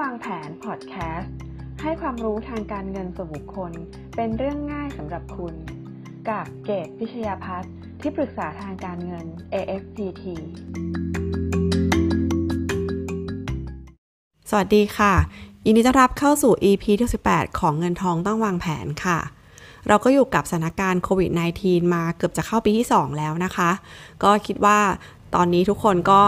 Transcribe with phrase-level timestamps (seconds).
[0.00, 1.34] วางแผนพอดแคสต์
[1.82, 3.72] ให้ความรู้ทางการเงินส่วนบุคคล
[4.16, 5.54] เป็นเรื่องง่ายสำหรับคุณ
[6.28, 10.24] กับเกตพิชยาพัฒน์ที่ปรึกษาทางการเงิน AFPT
[14.50, 15.14] สวัสดีค่ะ
[15.66, 19.18] ยินดีต้อนรับเข้าสู่ EP ที่18ของเงินทองต้องวางแผนค่ะ
[19.88, 21.30] เราก็อยู่กับสถานการณ์โควิด
[21.62, 23.70] -19 มาเกือบจะเข้าปีที่ 2 แล้วนะคะ
[24.22, 24.78] ก็คิดว่า
[25.34, 26.20] ตอนนี้ทุกคนก็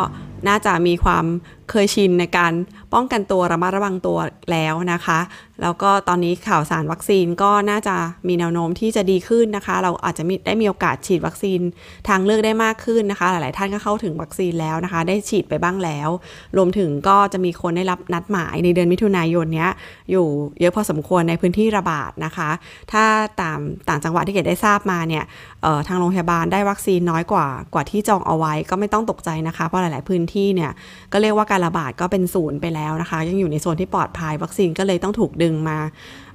[0.49, 1.25] น่าจะมีความ
[1.71, 2.53] เคยชินในการ
[2.95, 4.19] ป้องกันตัวระมัดระวังตัว
[4.51, 5.19] แล้วนะคะ
[5.63, 7.97] แล้วก็ตอนนี้ข่าวสารวัคซีนก็น่าจะ
[8.29, 11.61] มีแนวโน้มที่จะดีขึ้นนะคะ เราอาจจะได้มีโอกาสฉีดวัคซีน
[12.09, 16.09] ทางเลือกได้มากขึ้นนะคะ หลาย ๆ ท่านก็เข้าถึงวัคซีนแล้วนะคะ ได้ฉีดไปบ้างแล้ว
[16.57, 19.67] รวมถึงก็จะมีคนได้รับนัดหมายในเดือนมิถุนายนนี้
[20.11, 20.27] อยู่
[20.61, 22.51] เยอะพอสมควรในพื้นที่ระบาดนะคะ
[22.93, 23.05] ถ้า
[23.41, 23.59] ตาม
[23.89, 25.25] ต่างจังหวัดที่เกดได้ทราบมาเนี่ย
[25.89, 30.71] ทางโรงพยาบาลได้วัคซีนน้อยกว่ากว่าที่จองเอาไว้ก็ไม่ต้องตกใจนะคะ เพราะหลาย ๆ พื้นที่เนี่ย
[31.13, 35.79] ก็เรียกว่าการระบาดก็เป็นศูนย์ไปแล้วนะคะ ยังอยู่ในโซนที่ปลอดภัยวัคซีนก็เลยต้องถูกดึงมา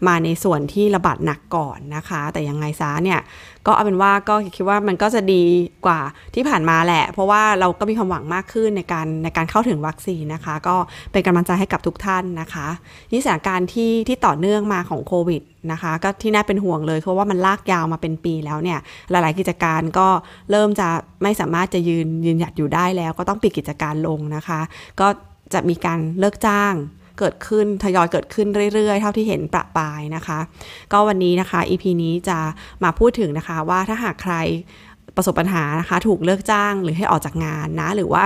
[0.08, 3.20] มาในส่วนที่ระบาดหนักก่อนนะคะ แต่ยังไงซะเนี่ย
[3.68, 5.44] ก็เอาเป็นว่าก็คิดว่ามันก็จะดี
[5.86, 6.00] กว่า
[6.36, 10.76] ที่ผ่านมาแหละ เพราะว่าเราก็มีความหวังมากขึ้นในการในการเข้าถึงวัคซีนนะคะ ก็
[11.12, 12.68] เป็นกำลังใจให้กับทุกท่านนะคะ
[13.12, 15.42] นี่สถานการณ์ที่ที่ต่อเนื่องมาของโควิด
[15.72, 18.80] นะคะ ก็ที่น่าเป็นห่วงเลยเพราะว่ามันลากยาวมาเป็นปีแล้วเนี่ย
[19.12, 20.08] หลาย ๆ กิจการก็
[20.52, 20.88] เริ่มจะ
[21.24, 24.60] ไม่สามารถจะยืนยืนหยัดอยู่ได้แล้ว ก็ต้องปิดกิจการลงนะคะ
[25.00, 25.08] ก็
[25.54, 26.74] จะมีการเลิกจ้าง
[27.22, 30.40] เกิดขึ้นทยอยเกิดขึ้นเรื่อยๆ เท่าที่เห็นประปายนะคะ
[30.94, 32.40] ก็วันนี้นะคะ EP นี้จะ
[32.84, 34.36] มาพูดถึงนะคะว่าถ้าหากใคร
[35.16, 38.24] ประสบปัญหานะคะ ถูกเลิกจ้างหรือให้ออกจากงานนะ หรือว่า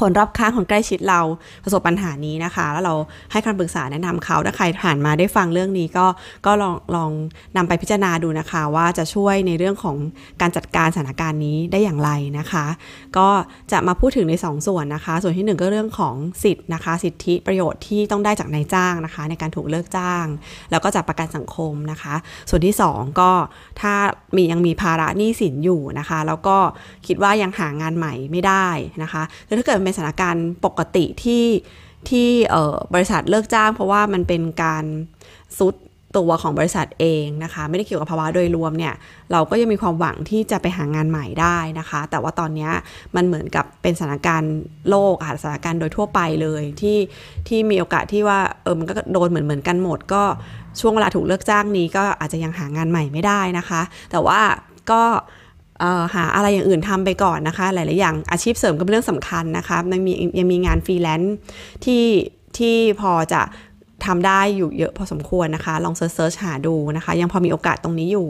[0.00, 1.20] คนรอบข้างคนใกล้ชิดเรา
[1.64, 2.94] ประสบปัญหานี้นะคะ แล้วเรา
[3.32, 6.06] ให้คำปรึกษาแนะนำเขาถ้าใครผ่านมาได้ฟังเรื่องนี้ก็
[6.46, 7.10] ก็ลองลอง
[7.56, 9.96] นำไปพิจารณาดูนะคะ ว่าจะช่วยในเรื่องของ
[10.40, 12.66] การจัดการสถานการณ์นี้ได้อย่างไรนะคะ
[13.18, 13.28] ก็
[13.72, 20.26] จะมาพูดถึงใน 2สส่วนนะคะ ส่วนที่ 1 ก็เรื่องของสิทธิ์นะคะ สิทธิประโยชน์ที่ต้องได้จากนายจ้างนะคะ ในการถูกเลิกจ้าง
[20.70, 22.14] แล้วก็จากประกันสังคมนะคะ
[22.50, 23.30] ส่วนที่ 2 ก็
[23.80, 23.94] ถ้า
[24.36, 26.56] มียังมีภาระหนี้สินอยู่นะคะ แล้วก็
[27.06, 28.68] คิดว่ายังหางานใหม่ไม่ได้
[29.02, 31.44] นะคะคือถ้าเกิดเป็นสถานการณ์ปกติที่
[32.10, 32.28] ที่
[32.94, 34.84] บริษัทเลิกจ้าง เพราะว่ามันเป็นการ
[35.58, 35.74] ซุด
[36.16, 38.94] ตัวของบริษัทเองนะคะ ไม่ได้เกี่ยวกับภาวะโดยรวมเนี่ย
[39.32, 42.68] เราก็ยังมีความหวังที่จะไปหางานใหม่ได้นะคะ แต่ว่าตอนนี้
[43.16, 44.54] มันเหมือนกับเป็นสถานการณ์
[44.88, 46.98] โลกค่ะสถานการณ์โดยทั่วไปเลยที่
[47.48, 50.22] ที่มีโอกาสที่ว่าเออมันก็โดนเหมือนเหมือนกันหมด ก็
[50.80, 54.40] ช่วงเวลาถูกเลิกจ้างนี้ก็อาจจะยังหางานใหม่ไม่ได้นะคะ แต่ว่า
[54.90, 55.02] ก็
[56.14, 61.34] หาอะไรอย่างอื่นทำไปก่อนนะคะ หลาย ๆ อย่างอาชีพเสริมก็เป็นเรื่องสำคัญนะคะยังมียังมีงานฟรีแลนซ์
[61.84, 62.04] ที่
[62.58, 63.40] ที่พอจะ
[64.06, 68.28] ทำได้อยู่เยอะพอสมควรนะคะ ลอง search หาดูนะคะ ยังพอมีโอกาสตรงนี้อยู่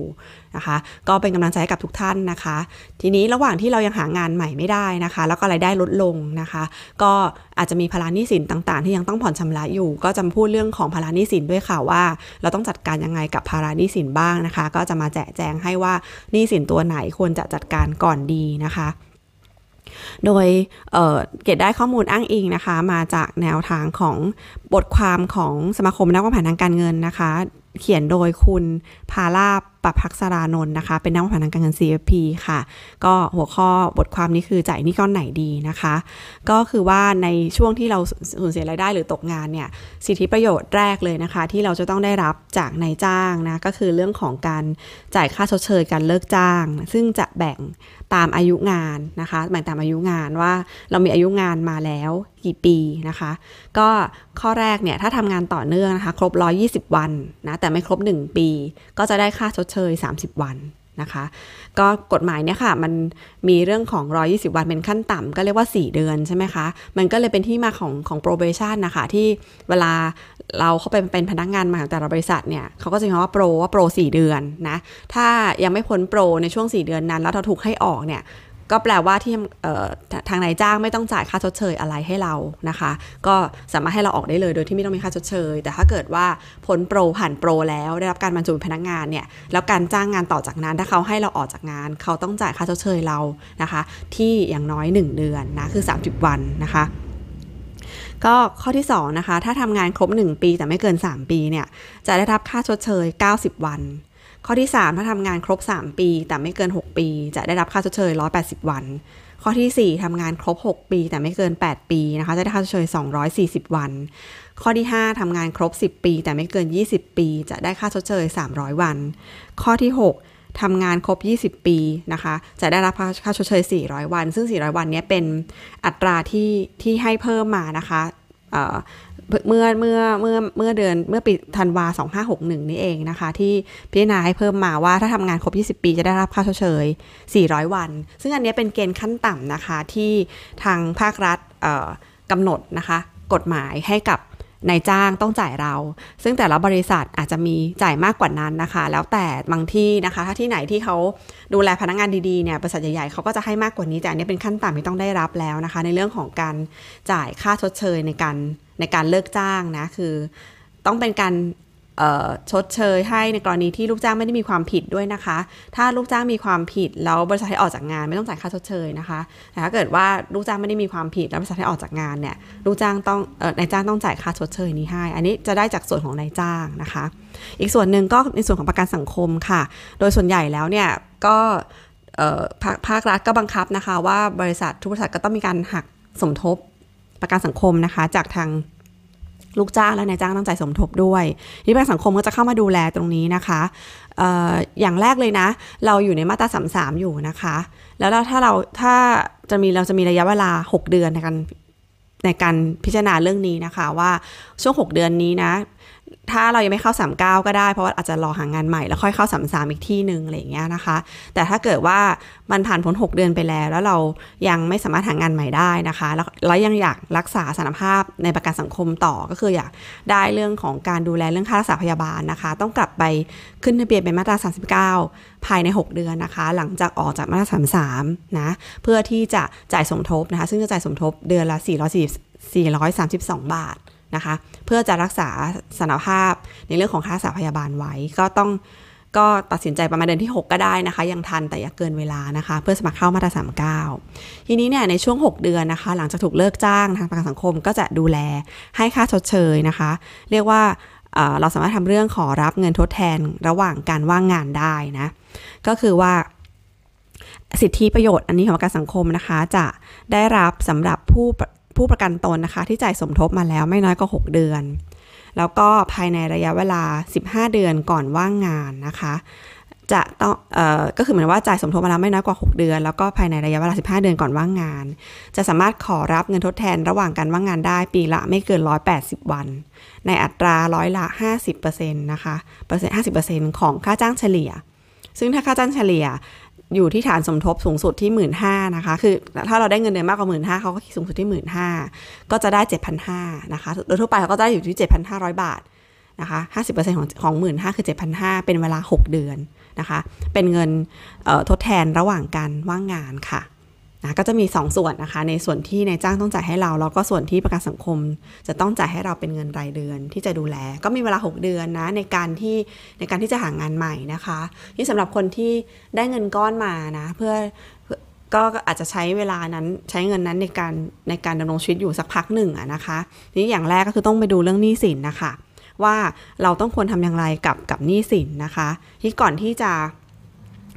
[0.57, 0.77] นะคะ
[1.09, 2.57] ก็เป็นกำลังใจให้กับทุกท่านนะคะ
[3.01, 6.63] ทีนี้ระหว่างที่เรายังหางานใหม่ไม่ได้นะคะ แล้วก็รายได้ลดลงนะคะ
[7.03, 7.13] ก็
[7.59, 12.03] อาจจะมีภาระหนี้สินต่างๆ ที่ยังต้องผ่อนชำระอยู่ ก็จะพูดเรื่องของภาระหนี้สินด้วยค่ะว่า
[12.43, 15.95] เราต้องจัดการยังไงกับภาระหนี้สินบ้างนะคะ ก็จะมาแจกแจงให้ว่า
[16.33, 18.89] หนี้สินตัวไหนควรจะจัดการก่อนดีนะคะ
[20.27, 20.47] โดย
[20.93, 24.17] เเกตได้ข้อมูลอ้างอิงนะคะ มาจากแนวทางของ
[24.75, 27.31] บทความของสมาคมนักวางแผนทางการเงินนะคะ
[27.81, 28.65] เขียนโดยคุณ
[29.11, 29.51] พาลา
[29.85, 32.13] ประพักษรานนท์นะคะ เป็นนักวางแผนทางการเงิน CFP
[32.47, 32.61] ค่ะ
[33.05, 33.69] ก็หัวข้อ
[33.99, 35.95] บทความนี้คือจ่ายนี่ก้อนไหนดีนะคะ
[36.51, 37.99] ก็คือว่าในช่วงที่เรา
[38.41, 39.69] สูญเสียรายได้หรือตกงานเนี่ย
[40.07, 44.65] สิทธิประโยชน์แรกเลยนะคะ ที่เราจะต้องได้รับจากนายจ้างนะก็คือเรื่องของการ
[45.15, 47.59] จ่ายค่าชดเชยการเลิกจ้าง ซึ่งจะแบ่ง
[48.15, 50.53] ตามอายุงานนะคะแบ่งตามอายุงานว่า
[50.91, 52.11] เรามีอายุงานมาแล้ว
[52.45, 53.33] กี่ปีนะคะ
[53.79, 53.89] ก็
[54.41, 56.33] ข้อแรกเนี่ยถ้าทำงานต่อเนื่องนะคะ ครบ
[56.65, 57.13] 120 วัน
[57.49, 58.49] นะแต่ไม่ครบ 1 ปี
[58.99, 60.57] ก็จะได้ค่าชดเชย 30 วัน
[61.03, 61.25] นะคะ
[61.79, 62.93] ก็กฎหมายเนี่ยค่ะ มัน
[63.49, 66.67] มีเรื่องของ 120 วันเป็นขั้นต่ำก็เรียกว่า 4 เดือนใช่ไหมคะ
[66.99, 69.27] มันก็เลยเป็นที่มาของของ probation นะคะ ที่
[69.69, 69.93] เวลา
[70.61, 74.77] เราเข้าไปเป็นพนักงานมาของแต่ละบริษัทเนี่ยเขาก็จะมีคำว่าโปรว่าโปร4เดือนนะ
[75.15, 75.27] ถ้า
[75.65, 78.23] ยังไม่พ้นโปรในช่วง 4 เดือนนั้น แล้วเราถูกให้ออกเนี่ย
[78.71, 79.35] ก็แปลว่าที่
[80.29, 82.35] ทางนายจ้างไม่ต้องจ่ายค่าชดเชยอะไรให้เรา
[82.69, 82.91] นะคะ
[83.27, 83.35] ก็
[83.73, 86.27] สามารถให้เราออกได้เลยโดยที่ไม่ต้องมีค่าชดเชย แต่ถ้าเกิดว่า
[86.67, 93.19] พ้นโปรผ่านโปรแล้วได้รับการบรรจุพนักงานเนี่ยแล้วการจ้างงานต่อจากนั้น ถ้าเขาให้เราออกจากงาน เขาต้องจ่ายค่าชดเชยเรา
[93.63, 93.81] นะคะ
[94.17, 96.85] ที่อย่างน้อย 1 เดือนนะคือ 30 วันนะคะ
[98.27, 101.67] ก็ข้อที่2นะคะ ถ้าทำงานครบ 1 ปีแต่ไม่เกิน 3 ปีเนี่ย
[102.07, 103.07] จะได้รับค่าชดเชย
[103.37, 103.81] 90 วัน
[104.47, 108.85] ข้อที่ 3 ถ้าทำงานครบ 3 ปี แต่ไม่เกิน 6 ปี จะได้รับค่าชดเชย 180 วัน
[109.43, 112.87] ข้อที่ 4ทำงานครบ 6 ปี แต่ไม่เกิน 8 ปีนะคะ จะได้ค่าชดเชย
[113.31, 113.91] 240 วัน
[114.63, 118.97] ข้อที่ 5ทำงานครบ 10 ปี แต่ไม่เกิน 20 ปี จะได้ค่าชดเชย 300 วัน
[119.63, 119.93] ข้อที่
[120.27, 121.79] 6ทำงานครบ 20 ปี
[122.13, 122.95] นะคะ จะได้รับ
[123.25, 125.25] ค่าชดเชย 400 วัน ซึ่ง 400 วันนี้เป็น
[125.87, 126.51] อัตราที่
[126.83, 128.03] ที่ให้เพิ่มมานะคะ
[129.29, 131.87] เมื่อเมื่อเมื่อเมื่อเดือนเมื่อปีธันวา
[132.29, 133.53] 2561 นี่เองนะคะ ที่
[133.91, 136.85] พิจารณาให้เพิ่มมาว่าถ้าทำงานครบ 20 ปีจะได้รับค่าชดเชย
[137.31, 137.91] 400 วัน
[138.23, 140.13] ซึ่งอันนี้เป็นเกณฑ์ขั้นต่ำนะคะที่
[140.65, 141.39] ทางภาครัฐ
[142.31, 142.99] กำหนดนะคะ
[143.33, 144.19] กฎหมายให้กับ
[144.69, 145.75] นายจ้างต้องจ่ายเรา
[146.23, 150.97] ซึ่งแต่ละบริษัทอาจจะมีจ่ายมากกว่านั้นนะคะ แล้วแต่บางที่นะคะ ถ้าที่ไหนที่เขา
[151.55, 156.57] ดูแลพนักงานดีๆเนี่ยบริษัทใหญ่ๆเขาก็จะให้มากกว่านี้แต่อันนี้เป็นขั้นต่ำที่ต้องได้รับแล้วนะคะ ในเรื่องของการ
[157.13, 158.37] จ่ายค่าชดเชยในการ
[158.81, 160.15] ในการเลิกจ้างนะคือ
[160.87, 161.35] ต้องเป็นการ
[162.51, 165.39] ชดเชยให้ในกรณีที่ลูกจ้างไม่ได้มีความผิดด้วยนะคะ
[165.77, 169.21] ถ้าลูกจ้างมีความผิดแล้วบริษัทให้ออกจากงานไม่ต้องจ่ายค่าชดเชยนะคะ
[169.53, 172.37] แต่ถ้าเกิดว่าลูกจ้างไม่ได้มีความผิดแล้วบริษัทให้ออกจากงานเนี่ย
[172.67, 173.21] ลูกจ้างต้อง
[173.59, 177.05] นายจ้างต้องจ่ายค่าชดเชยนี้ให้ อันนี้จะได้จากส่วนของนายจ้างนะคะ
[177.61, 179.63] อีกส่วนหนึ่งก็ในส่วนของประกันสังคมค่ะ
[179.99, 180.89] โดยส่วนใหญ่แล้วเนี่ย
[181.27, 181.37] ก็
[182.89, 185.85] ภาครัฐก็บังคับนะคะ ว่าบริษัททุกบริษัทก็ต้องมีการหัก
[186.21, 186.57] สมทบ
[187.23, 188.49] ประกันสังคมนะคะจากทาง
[189.59, 191.25] ลูกจ้างและนายจ้างตั้งใจสมทบด้วย
[191.67, 193.61] นี่ประกันสังคมก็จะเข้ามาดูแลตรงนี้นะคะ
[194.21, 195.47] อออย่างแรกเลยนะ
[195.87, 197.57] เราอยู่ในมาตราสามสามอยู่นะคะ
[197.99, 198.95] แล้วถ้าเราถ้า
[199.51, 201.37] จะมีเราจะมีระยะเวลา 6 เดือนในการ
[202.25, 204.11] ในการพิจารณาเรื่องนี้นะคะว่า
[204.63, 205.53] ช่วง 6 เดือนนี้นะ
[206.33, 210.97] ถ้าเรายังไม่เข้า 39 ก็ได้ เพราะว่าอาจจะรอหางานใหม่แล้วค่อยเข้า 33 อีกที่หนึ่งอะไรอย่างเงี้ยนะคะ
[211.35, 211.99] แต่ถ้าเกิดว่า
[212.51, 213.97] มันผ่านพ้น 6 เดือนไปแล้ว แล้วเรา
[214.49, 219.71] ยังไม่สามารถหางานใหม่ได้นะคะ แล้วแล้วยังอยากรักษาสารภาพในประกันสังคมต่อก็คืออยาก
[220.11, 223.05] ได้เรื่องของการดูแลเรื่องค่ารักษาพยาบาลนะคะ ต้องกลับไป
[223.65, 227.49] ขึ้นทะเบียนเป็นมาตรา 39 ภายใน 6 เดือนนะคะ หลังจากออกจากมาตรา
[227.95, 228.51] 33นะ
[228.83, 233.77] เพื่อที่จะจ่ายสมทบนะคะ ซึ่งจะจ่ายสมทบเดือนละ432 บาท
[234.15, 234.35] นะคะ
[234.67, 235.29] เพื่อจะรักษา
[235.79, 236.33] สาภาพ
[236.69, 238.51] ในเรื่องของค่ารักษาพยาบาลไว้ก็ต้อง
[239.19, 243.81] ก็ตัดสินใจประมาณเดือนที่ 6 ก็ได้นะคะ ยังทันแต่อย่าเกินเวลานะคะ เพื่อสมัครเข้ามาตราสามเก้า
[244.47, 248.19] ทีนี้เนี่ยในช่วง 6 เดือนนะคะ หลังจากถูกเลิกจ้างทางประกันสังคมก็จะดูแล
[248.77, 249.91] ให้ค่าชดเชยนะคะ
[250.31, 250.63] เรียกว่า
[251.41, 253.19] เราสามารถทำเรื่องขอรับเงินทดแทน
[253.49, 255.09] ระหว่างการว่างงานได้นะ
[255.67, 256.13] ก็คือว่า
[257.61, 259.67] สิทธิประโยชน์อันนี้ของประกันสังคมนะคะ จะ
[260.13, 261.27] ได้รับสำหรับผู้
[261.79, 264.63] ผู้ประกันตนนะคะ ที่จ่ายสมทบมาแล้วไม่น้อยกว่า6เดือน
[265.37, 266.83] แล้วก็ภายในระยะเวลา
[267.19, 269.15] 15 เดือนก่อนว่างงานนะคะ
[269.93, 274.85] จะต้องออก็คือเหมือนว่าจ่ายสมทบมาแล้วไม่น้อยกว่า 6 เดือน แล้วก็ภายในระยะเวลา 15 เดือนก่อนว่างงาน
[275.37, 278.61] จะสามารถขอรับเงินทดแทนระหว่างการว่างงานได้ปีละไม่เกิน
[278.97, 279.47] 180 วัน
[280.07, 281.07] ในอัตราร้อยละ
[281.59, 282.37] 50%นะคะ
[282.67, 282.95] เปอร์เซ็นต์
[283.51, 284.51] 50%ของค่าจ้างเฉลี่ย
[285.19, 286.07] ซึ่งถ้าค่าจ้างเฉลี่ย
[286.75, 289.15] อยู่ที่ฐานสมทบสูงสุดที่หมื่นห้านะคะ คือ
[289.49, 291.69] ถ้าเราได้เงินเดือนมากกว่าหมื่นห้าเขาก็คิดสูงสุดที่หมื่นห้า
[292.31, 293.21] ก็จะได้เจ็ดพันห้า
[293.55, 295.61] นะคะ โดยทั่วไปเขาก็ได้อยู่ที่เจ็ดพันห้าร้อยบาท
[296.21, 299.39] นะคะห้าสิบเปอร์เซ็นต์ของของหมื่นห้าคือเจ็ดพันห้าเป็นเวลาหกเดือน
[299.81, 299.99] นะคะ
[300.33, 300.71] เป็นเงิน
[301.49, 303.41] ทดแทนระหว่างการว่างงานค่ะ
[304.03, 307.99] นะก็จะมี 2 ส่วนนะคะ ในส่วนที่นายจ้างต้องจ่ายให้เรา แล้วก็ส่วนที่ประกันสังคม
[308.47, 312.57] จะต้องจ่ายให้เราเป็นเงินรายเดือนที่จะดูแล ก็มีเวลา 6 เดือนนะในการที่
[312.99, 314.41] ในการที่จะหางานใหม่นะคะ
[314.77, 315.53] นี่สำหรับคนที่
[315.97, 317.35] ได้เงินก้อนมานะ เพื่อ
[318.35, 320.73] ก็อาจจะใช้เวลานั้นใช้เงินนั้นในการ
[321.09, 322.99] ในการดำรงชีวิตอยู่สักพักหนึ่งอะนะคะ
[323.37, 325.33] นี่อย่างแรกก็คือต้องไปดูเรื่องหนี้สินนะคะ
[325.85, 325.97] ว่า
[326.43, 328.69] เราต้องควรทำอย่างไรกับกับหนี้สินนะคะ
[329.03, 329.73] ที่ก่อนที่จะ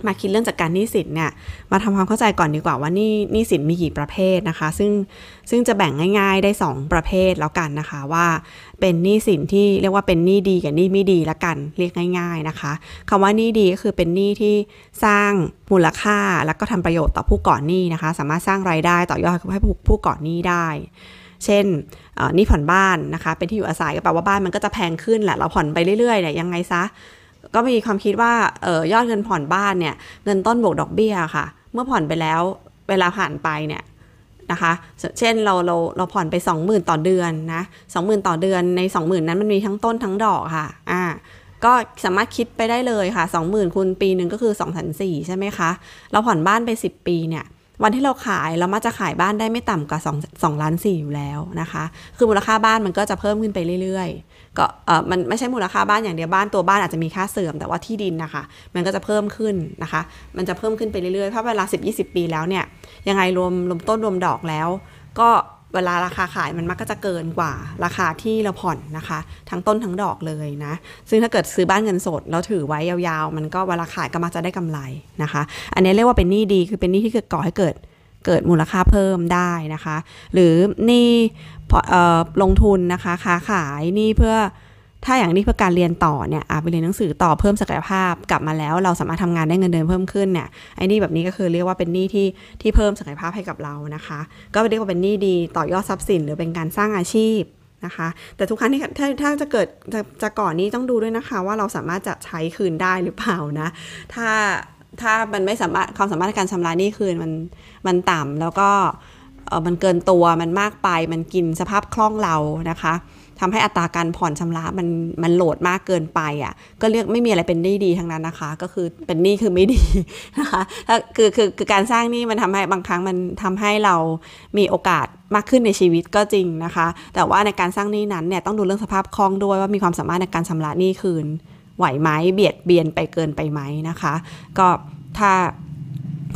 [0.08, 1.32] มาคิดเรื่องจัดการหนี้สินเนี่ย
[1.72, 4.92] มาทำความเข้าใจก่อนดีกว่าว่านี่หนี้สินมีกี่ประเภทนะคะ ซึ่ง
[5.50, 8.26] ซึ่งจะแบ่งง่าย ๆได้ 2 ประเภทแล้วกันนะคะว่า
[8.80, 12.72] เป็นหนี้สินที่เรียกว่าเป็นหนี้ดีกับหนี้ไม่ดีละกันเรียกง่าย ๆนะคะ
[13.10, 14.56] คำว่าหนี้ดีก็คือเป็นหนี้ที่
[15.04, 15.32] สร้าง
[15.72, 20.68] มูลค่าแล้วก็ทำประโยชน์ต่อผู้ก่อหนี้นะคะ สามารถสร้างรายได้ต่อยอดให้ผู้ผู้ก่อหนี้ได้
[21.46, 21.66] เช่น
[22.38, 26.84] นี่ผ่อนบ้านนะคะ เป็นที่อยู่อาศัยก็แปลว่าบ้านมันก็จะแพงขึ้นแหละเราผ่อนไปเรื่อยๆเนี่ยยังไงซะ
[27.54, 32.42] ก็มีความคิดว่าเออยอดเงินผ่อนบ้านเนี่ยเงินต้นบวกดอกเบี้ยค่ะ เมื่อผ่อนไปแล้ว
[32.90, 33.84] เวลาผ่านไปเนี่ย
[34.52, 34.72] นะคะ
[35.20, 37.62] เช่นเราเราเราผ่อนไป 20,000 ต่อเดือนนะ
[37.96, 41.04] 20,000 ต่อเดือนใน 20,000 นั้นมันมีทั้งต้นทั้งดอกค่ะอ่า
[41.64, 44.54] ก็สามารถคิดไปได้เลยค่ะ 20,000คูณปีหนึ่งก็คือ
[44.90, 45.70] 2,400ใช่ไหมคะ
[46.12, 47.46] เราผ่อนบ้านไป 10 ปีเนี่ย
[47.84, 51.84] วันที่เราขายเรามักจะขายบ้านได้ไม่ต่ำกว่า2 2ล้าน4อยู่แล้วนะคะ
[52.18, 58.44] คือมูลค่าบ้านมันก็จะเพิ่มขึ้นไปเรื่อยๆ ก็เออมันไม่ใช่มูลค่าบ้านอย่างเดียวบ้านตัวบ้านอาจจะมีค่าเสื่อมแต่ว่าที่ดินนะคะ
[58.76, 60.02] มันก็จะเพิ่มขึ้นนะคะ
[60.38, 62.64] มันจะเพิ่มขึ้นไปเรื่อยๆเพราะเวลา 10-20 ปีแล้วเนี่ย
[63.10, 64.68] ยังไงรวมรวมต้นรวมดอกแล้ว
[65.20, 65.30] ก็
[65.76, 70.74] เวลาราคาขายมันมักก็จะเกินกว่าราคาที่เราผ่อนนะคะ ทั้งต้นทั้งดอกเลยนะ
[71.10, 74.80] ซึ่งถ้าเกิดซื้อบ้านเงินสดแล้วถือไว้ยาวๆ มันก็เวลาขายก็มักจะได้กำไร
[75.24, 75.42] นะคะ
[75.74, 77.76] อันนี้เรียกว่าเป็นหนี้ดีคือเป็นหนี้ที่เกิดก่อให้เกิด
[78.26, 79.98] เกิดมูลค่าเพิ่มได้นะคะ
[80.34, 80.54] หรือ
[80.90, 81.10] นี่
[82.42, 84.36] ลงทุนนะคะค้าขายนี่เพื่อ
[85.06, 92.28] ถ้าอย่างนี้เพื่อการเรียนต่อเนี่ยไปเรียนหนังสือต่อเพิ่มศักยภาพกลับมาแล้ว เราสามารถทำงานได้เงินเดือนเพิ่มขึ้นเนี่ยไอ้นี่แบบนี้ก็คือเรียกว่าเป็นหนี้ที่
[92.62, 94.20] ที่เพิ่มศักยภาพให้กับเรานะคะ
[94.54, 97.42] ก็เรียกว่าเป็นหนี้ดีต่อยอดทรัพย์สิน หรือเป็นการสร้างอาชีพ
[97.86, 103.68] นะคะ แต่ทุกครั้งที่ถ้าถ้าจะเกิดจะจะก่อนนี้ต้องดูด้วยนะคะ ว่าเราสามารถจะใช้คืนได้หรือเปล่านะ
[104.14, 104.30] ถ้า
[105.02, 107.32] ถ้ามันไม่สามารถความสามารถในการชำระหนี้คืนมัน
[107.88, 108.70] มันต่ำแล้วก็
[109.48, 112.36] เออมันเกินตัวมันมากไปมันกินสภาพคล่องเรา
[112.72, 112.94] นะคะ
[113.42, 114.88] ทำให้อัตราการผ่อนชำระมัน
[115.24, 119.82] มันโหลดมากเกินไปอะ่ะก็เรียกไม่มีอะไรเป็นหนี้ดีทั้งนั้นนะคะ ก็คือเป็นหนี้คือไม่ดี
[120.40, 123.96] นะคะถ้าคือคือคือการสร้างหนี้มันทำให้บางครั้งมันทำให้เรา
[124.58, 131.26] มีโอกาสมากขึ้นในชีวิตก็จริงนะคะ แต่ว่าในการสร้างหนี้นั้นเนี่ยต้องดูเรื่องสภาพคล่องด้วยว่ามีความสามารถในการชำระหนี้คืน
[131.78, 134.14] ไหวไหมเบียดเบียนไปเกินไปไหมนะคะ
[134.58, 134.68] ก็
[135.20, 135.32] ถ้า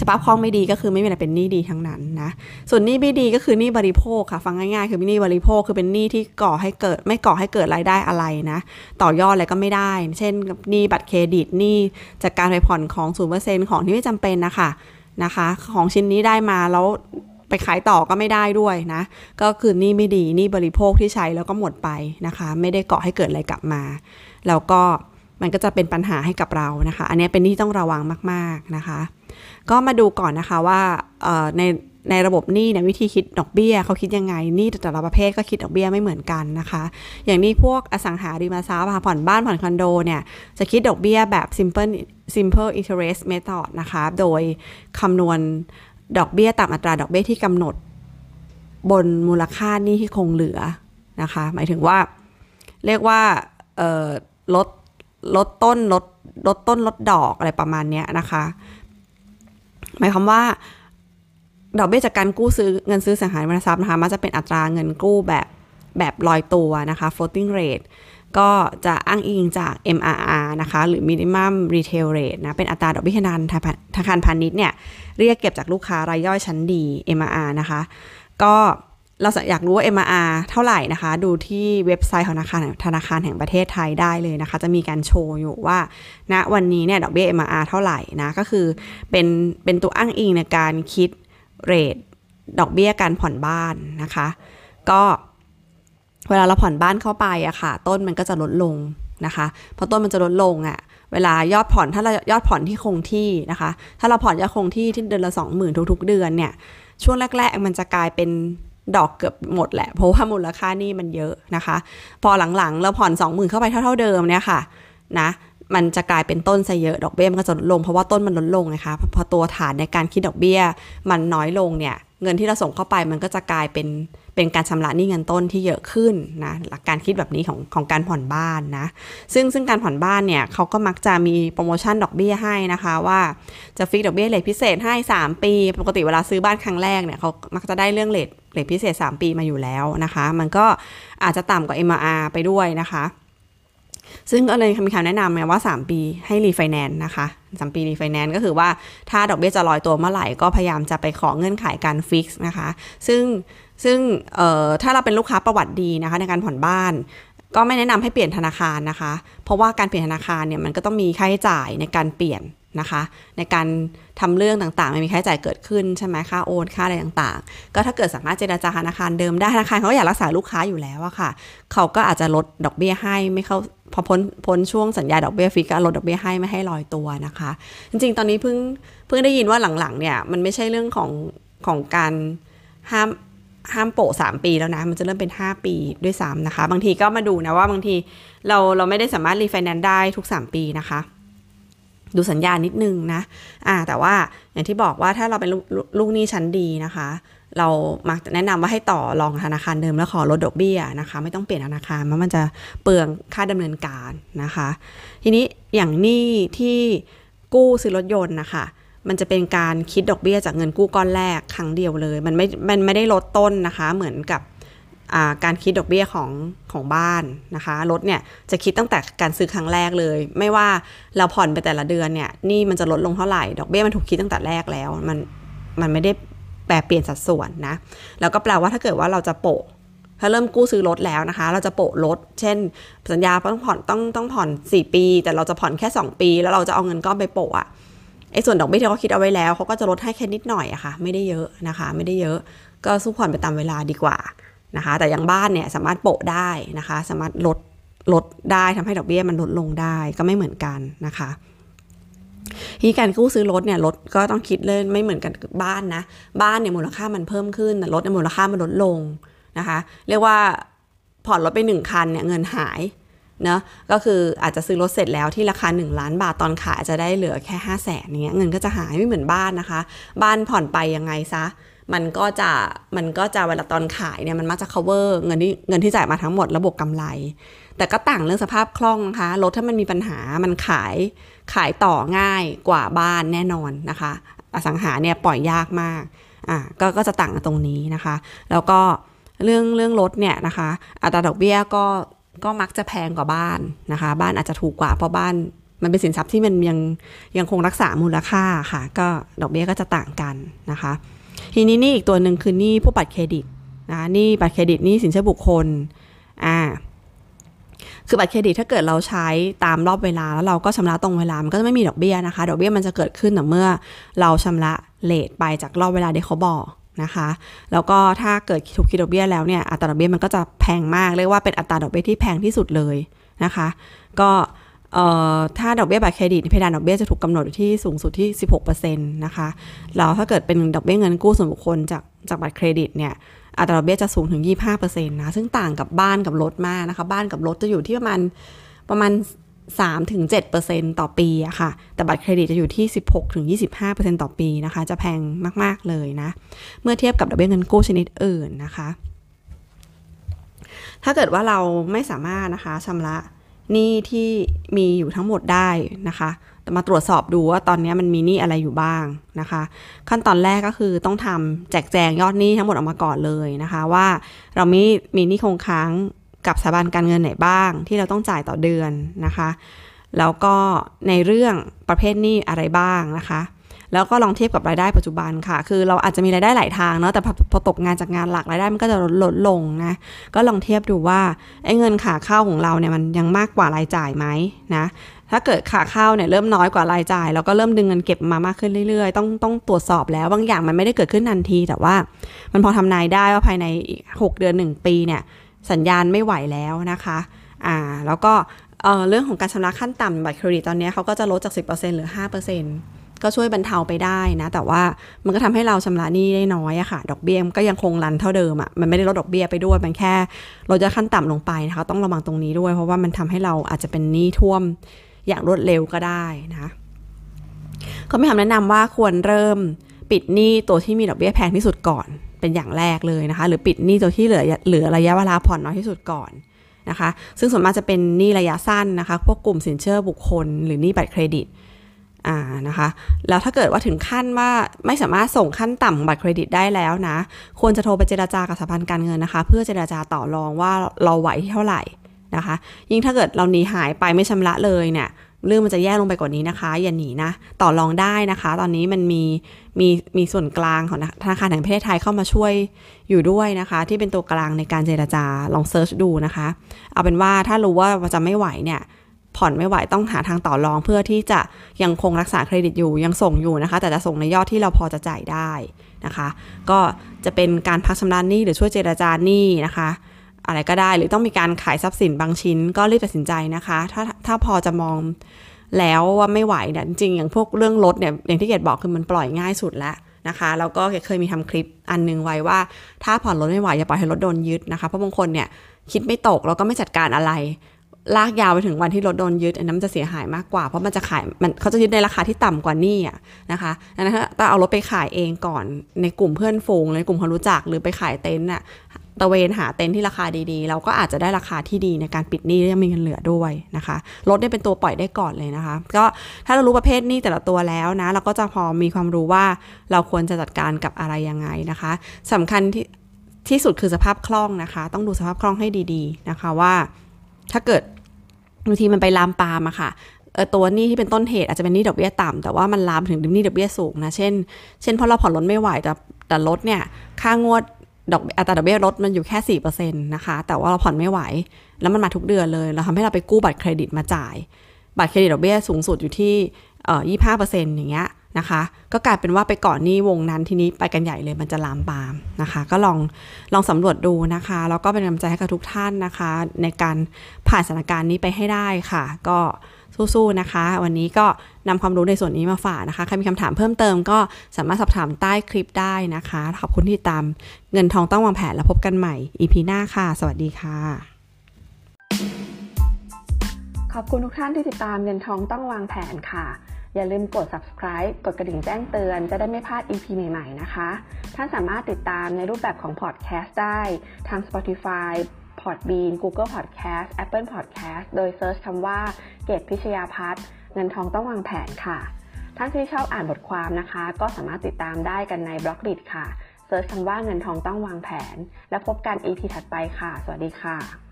[0.01, 2.29] สภาพคล่องไม่ดีก็คือไม่มีอะไรเป็นหนี้ดีทั้งนั้นนะ
[2.69, 8.59] ส่วนหนี้ไม่ดีก็คือหนี้บริโภคค่ะ ฟังง่ายๆ คือหนี้บริโภคคือเป็นหนี้ที่ก่อให้เกิดไม่ก่อให้เกิดรายได้อะไรนะ
[9.01, 10.33] ต่อยอดอะไรก็ไม่ได้ เช่น
[10.69, 11.77] หนี้บัตรเครดิตหนี้
[12.23, 14.69] จากการไปผ่อนของศูนเปอร์เซ็นของที่ไม่จำเป็นนะคะ
[15.23, 16.85] นะคะ ของชิ้นนี้ได้มาแล้ว
[17.49, 19.01] ไปขายต่อก็ไม่ได้ด้วยนะ
[19.41, 21.89] ก็คือหนี้ไม่ดีหนี้บริโภคที่ใช้แล้วก็หมดไป
[22.25, 23.81] นะคะ ไม่ได้ก่อให้เกิดอะไรกลับมา
[24.47, 24.81] แล้วก็
[25.41, 28.99] มันก็จะเป็นปัญหาให้กับเรานะคะ อันนี้เป็นที่ต้องระวังมาก ๆนะคะ
[29.69, 30.81] ก็มาดูก่อนนะคะว่า
[31.57, 31.61] ใน
[32.11, 36.83] ในระบบหนี้เนี่ยวิธีคิดดอกเบี้ยเขาคิดยังไงหนี้แต่ละประเภทก็คิดดอกเบี้ยไม่เหมือนกันนะคะ
[37.25, 40.21] อย่างนี้พวกอสังหาริมทรัพย์ผ่อนบ้านผ่อนคอนโดเนี่ย
[40.59, 41.91] จะคิดดอกเบี้ยแบบ simple
[42.35, 44.41] simple interest method นะคะโดย
[44.99, 45.39] คำนวณ
[46.17, 47.75] ดอกเบี้ยตามอัตราดอกเบี้ยที่กำหนด
[48.91, 50.59] บนมูลค่าหนี้ที่คงเหลือ
[51.21, 51.97] นะคะ หมายถึงว่า
[52.85, 53.21] เรียกว่า
[54.55, 54.67] ลด
[55.35, 56.03] ลดต้นลด
[56.47, 58.43] ลดต้นลดดอกอะไรประมาณนี้นะคะ
[59.99, 60.41] หมายความว่า
[61.79, 65.47] ดอกเบี้ยจากการกู้ซื้อเงินซื้อสังหาริมทรัพย์นะคะมันจะเป็นอัตราเงินกู้แบบ
[65.97, 67.85] แบบลอยตัวนะคะ floating rate
[68.37, 68.49] ก็
[68.85, 73.33] จะอ้างอิงจาก MRR นะคะ หรือ minimum retail rate นะ เป็นอัตราดอกเบี้ยธนา
[73.95, 74.71] ธนาคารพาณิชย์เนี่ย
[75.19, 76.83] เรียกเก็บจากลูกค้ารายย่อยชั้นดี
[77.17, 77.81] MRR นะคะ
[78.43, 78.55] ก็
[79.21, 85.77] เราอยากรู้ว่า MRR เท่าไหร่นะคะ ดูที่เว็บไซต์ของธนาคารธนาคารแห่งประเทศไทยได้เลยนะคะ จะมีการโชว์อยู่ว่า
[86.31, 88.65] ณนะวันนี้เนี่ยดอกเบี้ย MRR เท่าไหร่นะก็คือ
[89.11, 89.27] เป็น
[89.63, 91.09] เป็นตัวอ้างอิงในการคิด
[91.65, 91.95] เรท
[92.59, 94.27] ดอกเบี้ยการผ่อนบ้านนะคะ
[94.89, 95.01] ก็
[96.29, 98.75] เวลาเราผ่อนบ้านเข้าไปอะค่ะ ต้นมันก็จะลดลง
[99.25, 99.45] นะคะ
[99.77, 100.77] พอต้นมันจะลดลงอะ
[101.13, 103.69] เวลายอดผ่อนถ้าเรายอดผ่อนที่คงที่นะคะ
[103.99, 106.51] ถ้าเราผ่อนยอดคงที่ที่เดือนละสองหมื่นทุก ๆ เดือนเนี่ย
[107.03, 108.29] ช่วงแรก ๆ มันจะกลายเป็น
[108.97, 111.77] ดอกเกือบหมดแหละ เพราะว่ามูลค่านี่มันเยอะนะคะ
[112.23, 114.59] พอหลังๆ เราผ่อน 20,000 เข้าไปเท่าๆเดิมเนี่ยค่ะ
[115.19, 115.29] นะ
[115.75, 120.59] มันจะกลายเป็นต้นซะเยอะดอกเบี้ยมันก็จะลดลงเพราะว่าต้นมันลดลงนะคะพอตัวฐานในการคิดดอกเบี้ย
[121.09, 123.87] มันน้อยลงเนี่ยเงินที่เราส่งเข้าไปมันก็จะกลายเป็น
[124.35, 126.15] เป็นการชำระหนี้เงินต้นที่เยอะขึ้น
[126.45, 128.87] นะหลักการคิดแบบนี้ของของการผ่อนบ้านนะ
[129.33, 133.19] ซึ่งซึ่งการผ่อนบ้านเนี่ยเขาก็มักจะมีโปรโมชั่นดอกเบี้ยให้นะคะว่า
[133.77, 140.65] จะฟิกดอกเบี้ยเลทพิเศษให้ 3 ปี ปกติเวลาซื้อบ้านครั้งแรกเนี่ยเขามักจะได้เรื่อง rate rate พิเศษ 3 ปีมาอยู่แล้วนะคะ มันก็
[141.23, 143.05] อาจจะต่ำกว่า MRR ไปด้วยนะคะ
[144.31, 148.67] ซึ่งก็เลยมีคำแนะนำมาว่า 3 ปีให้รีไฟแนนซ์นะคะ3ปีรีไฟแนนซ์ก็คือว่า
[149.11, 152.67] ถ้าดอกเบี้ยจะลอยตัวเมื่อไหร่ก็พยายามจะไปขอเงื่อนไขการ fix นะคะ
[153.07, 153.21] ซึ่ง
[153.83, 153.97] ซึ่ง
[154.81, 156.93] ถ้าเราเป็นลูกค้าประวัติดีนะคะในการผ่อนบ้าน
[157.55, 159.13] ก็ไม่แนะนำให้เปลี่ยนธนาคารนะคะ
[159.43, 162.41] เพราะว่าการเปลี่ยนธนาคารเนี่ยมันก็ต้องมีค่าใช้จ่ายในการเปลี่ยน
[162.79, 163.01] นะคะ
[163.37, 163.67] ในการ
[164.19, 171.29] ทำเรื่องต่างๆมันมีค่าใช้จ่ายเกิดขึ้นใช่ไหมค่าโอนค่าอะไรต่างๆ ก็ถ้าเกิดสามารถเจราจาธนาคารเดิมได้ธนาคารเขาอยากรักษาลูกค้าอยู่แล้วอะค่ะ
[171.73, 173.57] เขาก็อาจจะลดดอกเบี้ยให้ไม่เข้า
[173.93, 177.51] พอพ้นพ้นช่วงสัญญาดอกเบี้ยฟิกก็ลดดอกเบี้ยให้ไม่ให้ลอยตัวนะคะ
[177.91, 178.57] จริงๆ ตอนนี้เพิ่ง
[179.07, 181.09] เพิ่งได้ยินว่าหลังๆเนี่ยมันไม่ใช่เรื่องของ
[181.67, 182.13] ของการ
[182.91, 183.09] ห้าม
[183.73, 187.95] ห้ามโปะสามปีแล้วนะ มันจะเริ่มเป็น 5 ปีด้วยซ้ำนะคะ บางทีก็มาดูนะว่าบางที
[188.47, 190.99] เราเราไม่ได้สามารถรีไฟแนนซ์ได้ทุก 3 ปีนะคะ
[192.15, 193.21] ดูสัญญานิดนึงนะ
[193.67, 194.13] อ่าแต่ว่า
[194.53, 195.49] อย่างที่บอกว่าถ้าเราเป็น
[195.97, 197.07] ลูกหนี้ชั้นดีนะคะ
[197.57, 197.67] เรา
[198.09, 202.41] มักแนะนำว่าให้ต่อรองธนาคารเดิมแล้วขอลดดอกเบี้ยนะคะ ไม่ต้องเปลี่ยนธนาคารเพราะมันจะ
[202.83, 204.11] เปลืองค่าดำเนินการ
[204.43, 204.67] นะคะ
[205.23, 205.43] ทีนี้
[205.75, 206.25] อย่างหนี้
[206.57, 206.79] ที่
[207.53, 208.63] กู้ซื้อรถยนต์นะคะ
[209.07, 214.41] มันจะเป็นการคิดดอกเบี้ยจากเงินกู้ก้อนแรกครั้งเดียวเลย มันไม่ มันไม่ได้ลดต้นนะคะ เหมือนกับ
[215.43, 216.29] การคิดดอกเบี้ยของ
[216.71, 217.23] ของบ้าน
[217.55, 218.19] นะคะรถเนี่ย
[218.51, 220.67] จะคิดตั้งแต่การซื้อครั้งแรกเลย ไม่ว่า
[221.17, 225.17] เราผ่อนไปแต่ละเดือนเนี่ยนี่มันจะลดลงเท่าไหร่ ดอกเบี้ยมันถูกคิดตั้งแต่แรกแล้วมัน
[225.81, 226.11] มันไม่ได้
[226.67, 227.75] แปลเปลี่ยนสัดส่วนนะ
[228.21, 229.63] แล้วก็แปลว่าถ้าเกิดว่าเราจะโปะ
[230.19, 232.57] ถ้าเริ่มกู้ซื้อรถแล้วนะคะ เราจะโปะรถ เช่น
[233.11, 237.67] สัญญาต้องผ่อนต้องต้องผ่อน 4 ปี แต่เราจะผ่อนแค่ 2 ปี แล้วเราจะเอาเงินก้อนไปโปะอะ
[238.35, 242.37] ไอ้ส่วนดอกเบี้ยที่เขาคิดเอาไว้แล้วเขาก็จะลดให้แค่นิดหน่อยอะค่ะ ไม่ได้เยอะนะคะ ไม่ได้เยอะ
[242.85, 244.17] ก็สู้ผ่อนไปตามเวลาดีกว่า
[244.77, 246.49] นะคะ แต่อย่างบ้านเนี่ยสามารถโปะได้
[246.79, 247.57] นะคะ สามารถลด
[248.13, 251.29] ลดได้ทำให้ดอกเบี้ยมันลดลงได้ก็ไม่เหมือนกันนะคะ
[252.81, 256.01] ที่การกู้ซื้อรถเนี่ยรถก็ต้องคิดเลยไม่เหมือนกันบ้านนะ
[256.41, 258.99] บ้านเนี่ยมูลค่ามันเพิ่มขึ้นแต่รถในมูลค่ามันลดลง
[259.57, 259.77] นะคะ
[260.09, 260.37] เรียกว่า
[261.25, 262.79] ผ่อนรถไปหนึ่งคันเนี่ยเงินหาย
[263.47, 263.59] นะ
[263.91, 269.79] ก็คืออาจจะซื้อรถเสร็จแล้วที่ราคา 1 ล้านบาทตอนขายอาจจะได้เหลือแค่ 5 0 0แสนเงี้ยเงินก็จะหายไม่เหมือนบ้านนะคะ
[270.23, 271.45] บ้านผ่อนไปยังไงซะ
[271.93, 272.51] มันก็จะ
[272.95, 277.03] มันก็จะเวลาตอนขายเนี่ยมันมักจะ cover เงินที่เงินที่จ่ายมาทั้งหมดระบบกำไร
[277.77, 280.95] แต่ก็ต่างเรื่องสภาพคล่องนะคะรถถ้ามันมีปัญหามันขาย
[281.53, 284.11] ขายต่อง่ายกว่าบ้านแน่นอนนะคะ
[284.53, 286.03] อสังหาเนี่ยปล่อยยากมาก
[286.49, 288.15] อะก็ก็จะต่างตรงนี้นะคะ
[288.51, 288.79] แล้วก็
[289.43, 290.69] เรื่องเรื่องรถเนี่ยนะคะ
[291.03, 291.85] อัตราดอกเบี้ยก็
[292.43, 293.59] ก็มักจะแพงกว่าบ้าน
[293.91, 295.33] นะคะ บ้านอาจจะถูกกว่าเพราะบ้าน
[295.83, 296.79] มันเป็นสินทรัพย์ที่มันยัง
[297.37, 299.07] ยังคงรักษามูลค่าค่ะ ก็
[299.41, 300.35] ดอกเบี้ยก็จะต่างกัน
[300.71, 300.91] นะคะ
[301.55, 303.45] ทีนี้นี่อีกตัวหนึ่งคือหนี้ผู้บัตรเครดิต
[303.91, 305.65] นะหนี้บัตรเครดิตนี้สินเชื่อบุคคล
[306.45, 306.57] อ่า
[308.07, 309.27] คือบัตรเครดิตถ้าเกิดเราใช้
[309.65, 313.67] ตามรอบเวลาแล้วเราก็ชำระตรงเวลา มันก็จะไม่มีดอกเบี้ยนะคะ ดอกเบี้ยมันจะเกิดขึ้นแต่เมื่อ
[314.19, 314.73] เราชำระ
[315.05, 316.65] เลทไปจากรอบเวลาที่เขาบอก
[317.03, 317.27] นะคะ
[317.71, 322.95] แล้วก็ถ้าเกิดถูกคิดดอกเบี้ยแล้วเนี่ยอัตราดอกเบี้ยมันก็จะแพงมาก เรียกว่าเป็นอัตราดอกเบี้ยที่แพงที่สุดเลย
[323.43, 323.67] นะคะ
[324.19, 324.29] ก็
[325.59, 328.27] ถ้าดอกเบี้ยบัตรเครดิตเพดานดอกเบี้ยจะถูกกำหนดที่สูงสุดที่
[328.77, 329.47] 16%นะคะ
[329.97, 333.13] แล้วถ้าเกิดเป็นดอกเบี้ยเงินกู้ส่วนบุคคลจากจากบัตรเครดิตเนี่ย
[333.59, 334.41] อัตราดอกเบี้ยจะสูงถึง
[334.75, 338.19] 25%นะซึ่งต่างกับบ้านกับรถมากนะคะ บ้านกับรถจะอยู่ที่ประมาณ
[338.89, 339.11] ประมาณ
[340.19, 345.19] 3-7%ต่อปีอะค่ะ แต่บัตรเครดิตจะอยู่ที่ 16-25%ต่อปีนะคะ จะแพง
[345.63, 346.29] มาก ๆ เลยนะ
[346.81, 348.87] เมื่อเทียบกับดอกเบี้ยเงินกู้ชนิดอื่นนะคะ
[351.03, 351.59] ถ้าเกิดว่าเรา
[351.91, 353.17] ไม่สามารถนะคะชำระ
[353.71, 354.29] หนี้ที่
[354.77, 355.69] มีอยู่ทั้งหมดได้
[356.09, 356.29] นะคะ
[356.77, 359.03] มาตรวจสอบดูว่าตอนนี้มันมีหนี้อะไรอยู่บ้าง
[359.39, 359.61] นะคะ
[360.09, 364.07] ขั้นตอนแรกก็คือต้องทำแจกแจงยอดหนี้ทั้งหมดออกมาก่อนเลยนะคะ ว่า
[364.55, 364.81] เรามี
[365.15, 365.89] มีหนี้คงค้าง
[366.47, 368.91] กับสถาบันการเงินไหนบ้าง ที่เราต้องจ่ายต่อเดือน
[369.25, 369.49] นะคะ
[370.17, 370.55] แล้วก็
[371.07, 371.55] ในเรื่อง
[371.89, 373.41] ประเภทหนี้อะไรบ้างนะคะ
[373.93, 377.21] แล้วก็ลองเทียบกับรายได้ปัจจุบันค่ะ คือเราอาจจะมีรายได้หลายทางเนาะแต่
[377.51, 379.93] พอตกงานจากงานหลักรายได้มันก็จะลดลงนะ
[380.35, 381.19] ก็ลองเทียบดูว่า
[381.65, 384.25] ไอ้เงินขาเข้าของเราเนี่ยมันยังมากกว่ารายจ่ายไหม
[384.75, 384.85] นะ
[385.31, 391.95] ถ้าเกิดขาเข้าเนี่ยเริ่มน้อยกว่ารายจ่ายเราก็เริ่มดึงเงินเก็บมามากขึ้นเรื่อยๆ ต้องต้องตรวจสอบแล้วบางอย่างมันไม่ได้เกิดขึ้นทันที แต่ว่า
[392.53, 393.65] มันพอทำนายได้ว่าภายใน
[394.09, 395.21] 6 เดือน 1 ปีเนี่ย
[395.71, 397.17] สัญญาณไม่ไหวแล้วนะคะ
[397.65, 398.33] อ่าแล้วก็
[398.83, 402.09] เเรื่องของการชำระขั้นต่ำบัตรเครดิตตอนนี้เขาก็จะลดจาก 10%เหลือ
[402.65, 404.81] 5%ก็ช่วยบรรเทาไปได้นะ แต่ว่า
[405.25, 410.13] มันก็ทำให้เราชำระหนี้ได้น้อยอะค่ะ ดอกเบี้ยก็ยังคงรันเท่าเดิมอะมันไม่ได้ลดดอกเบี้ยไปด้วย มันแค่
[410.69, 414.61] ลดยอดขั้นต่ำลงไปนะคะ ต้องระวังตรงนี้ด้วย เพราะว่ามันทำให้เราอาจจะเป็นหนี้ท่วม
[415.27, 416.69] อย่างรวดเร็วก็ได้นะ
[418.09, 419.57] ก็ไม่ทำแนะนำว่าควรเริ่ม
[420.11, 422.07] ปิดหนี้ตัวที่มีดอกเบี้ยแพงที่สุดก่อน
[422.45, 426.31] เป็นอย่างแรกเลยนะคะ หรือปิดหนี้ตัวที่เหลือเหลือระยะเวลาผ่อนน้อยที่สุดก่อน
[426.89, 431.45] นะคะ ซึ่งส่วนมากจะเป็นหนี้ระยะสั้นนะคะ พวกกลุ่มสินเชื่อบุคคล หรือหนี้บัตรเครดิต
[432.27, 432.87] อ่านะคะ
[433.29, 434.49] แล้วถ้าเกิดว่าถึงขั้นว่า
[434.85, 437.17] ไม่สามารถส่งขั้นต่ำของบัตรเครดิตได้แล้วนะ
[437.61, 440.71] ควรจะโทรไปเจราจากับสถาบันการเงินนะคะ เพื่อเจราจาต่อรองว่า
[441.03, 441.81] เราไหวที่เท่าไหร่
[442.35, 442.55] นะคะ
[442.91, 445.09] ยิ่งถ้าเกิดเราหนีหายไปไม่ชำระเลยเนี่ย
[445.47, 447.31] เรื่องมันจะแย่ลงไปกว่านี้นะคะ อย่าหนีนะ
[447.61, 449.23] ต่อรองได้นะคะ ตอนนี้มันมี
[449.79, 452.53] มีมีส่วนกลางของธนาคารแห่งประเทศไทยเข้ามาช่วย
[453.09, 456.47] อยู่ด้วยนะคะ ที่เป็นตัวกลางในการเจรจาลองเซิร์ชดูนะคะ
[456.93, 458.81] เอาเป็นว่าถ้ารู้ว่าจะไม่ไหวเนี่ย
[459.37, 461.39] ผ่อนไม่ไหวต้องหาทางต่อรองเพื่อที่จะ
[461.83, 465.51] ยังคงรักษาเครดิตอยู่ยังส่งอยู่นะคะ แต่จะส่งในยอดที่เราพอจะจ่ายได้
[466.05, 466.27] นะคะ
[466.69, 466.79] ก็
[467.25, 469.89] จะเป็นการพักชำระหนี้หรือช่วยเจรจาหนี้นะคะ
[470.47, 474.97] อะไรก็ได้ หรือต้องมีการขายทรัพย์สินบางชิ้นก็รีบตัดสินใจนะคะ ถ้าถ้าพอจะมอง
[475.79, 479.95] แล้วว่าไม่ไหวเนี่ยจริงอย่างพวกเรื่องรถเนี่ยอย่างที่เกดบอกคือมันปล่อยง่ายสุดแล้ว
[480.27, 482.59] นะคะแล้วก็เกดเคยมีทำคลิปอันนึงไว้ว่า
[483.03, 485.47] ถ้าผ่อนรถไม่ไหวอย่าปล่อยให้รถโดนยึดนะคะเพราะบางคนเนี่ย
[485.91, 487.33] คิดไม่ตกแล้วก็ไม่จัดการอะไร
[488.15, 493.17] ลากยาวไปถึงวันที่รถโดนยึดอันนั้นจะเสียหายมากกว่า เพราะมันจะขายมันเขาจะยึดในราคาที่ต่ำกว่านี่อะ
[493.51, 495.63] นะคะดังนั้นถ้าเอารถไปขายเองก่อน
[496.01, 498.61] ในกลุ่มเพื่อนฝูงในกลุ่มคนรู้จักหรือไปขายเต็นท์อะ
[499.21, 503.97] ตะเวนหาเต็นท์ที่ราคาดีๆ เราก็อาจจะได้ราคาที่ดีในการปิดหนี้และยังมีเงินเหลือด้วยนะคะ
[504.29, 506.03] รถได้เป็นตัวปล่อยได้ก่อนเลยนะคะ ก็
[506.45, 509.45] ถ้าเรารู้ประเภทหนี้แต่ละตัวแล้วนะ เราก็จะพอมีความรู้ว่า
[509.91, 511.91] เราควรจะจัดการกับอะไรยังไงนะคะ
[512.33, 512.85] สำคัญที่
[513.49, 516.73] ที่สุดคือสภาพคล่องนะคะ ต้องดูสภาพคล่องให้ดีๆนะคะว่า
[517.51, 517.81] ถ้าเกิด
[518.67, 519.89] บางทีมันไปลามปามอะค่ะ
[520.55, 524.33] ตัวนี้ที่เป็นต้นเหตุอาจจะเป็นหนี้ดอกเบี้ยต่ำแต่ว่ามันลามถึงหนี้ดอกเบี้ยสูงนะ เช่น
[524.81, 525.91] เช่นเพราะเราผ่อนรถไม่ไหวแต่
[526.27, 526.81] แต่รถเนี่ย
[527.21, 527.63] ค่างวด
[528.11, 531.19] ดอกอัตราดอกเบี้ยลดมันอยู่แค่สี่เปอร์เซ็นต์นะคะ แต่ว่าเราผ่อนไม่ไหว
[531.81, 534.35] แล้วมันมาทุกเดือนเลย เราทำให้เราไปกู้บัตรเครดิตมาจ่าย
[534.97, 536.33] บัตรเครดิตดอกเบี้ยสูงสุดอยู่ที่
[536.85, 538.61] เอ่อยี่ห้าเปอร์เซ็นต์อย่างเงี้ยนะคะ
[538.93, 542.97] ก็กลายเป็นว่าไปก่อนนี้วงนั้นทีนี้ไปกันใหญ่เลยมันจะลามปามนะคะ ก็ลอง
[543.53, 546.97] ลองสำรวจดูนะคะ แล้วก็เป็นกำลังใจให้กับทุกท่านนะคะ ในการ
[547.47, 549.39] ผ่านสถานการณ์นี้ไปให้ได้ค่ะ ก็
[550.13, 551.25] สู้ๆนะคะ วันนี้ก็
[551.67, 554.19] นำความรู้ในส่วนนี้มาฝากนะคะ ใครมีคำถามเพิ่มเติมก็
[554.57, 557.23] สามารถสอบถามใต้คลิปได้นะคะ ขอบคุณที่ตาม
[557.73, 560.77] เงินทองต้องวางแผนแล้วพบกันใหม่ EP หน้าค่ะ สวัสดีค่ะ
[563.93, 566.45] ขอบคุณทุกท่านที่ติดตามเงินทองต้องวางแผนค่ะ
[566.95, 570.89] อย่าลืมกด subscribe กดกระดิ่งแจ้งเตือนจะได้ไม่พลาด EP ใหม่ ๆ นะคะ
[571.35, 573.81] ท่านสามารถติดตามในรูปแบบของพอดแคสต์ได้
[574.27, 575.13] ทาง Spotify
[575.65, 578.99] Podbean Google Podcast Apple Podcast โดย search คำว่า
[579.45, 581.99] เกตพิชยาพัฒน์เงินทองต้องวางแผนค่ะ
[582.57, 586.25] ท่านที่ชอบอ่านบทความนะคะ ก็สามารถติดตามได้กันใน Blockdit ค่ะ
[586.67, 588.37] search คำว่าเงินทองต้องวางแผน
[588.69, 591.04] แล้วพบกัน EP ถัดไปค่ะ สวัสดีค่ะ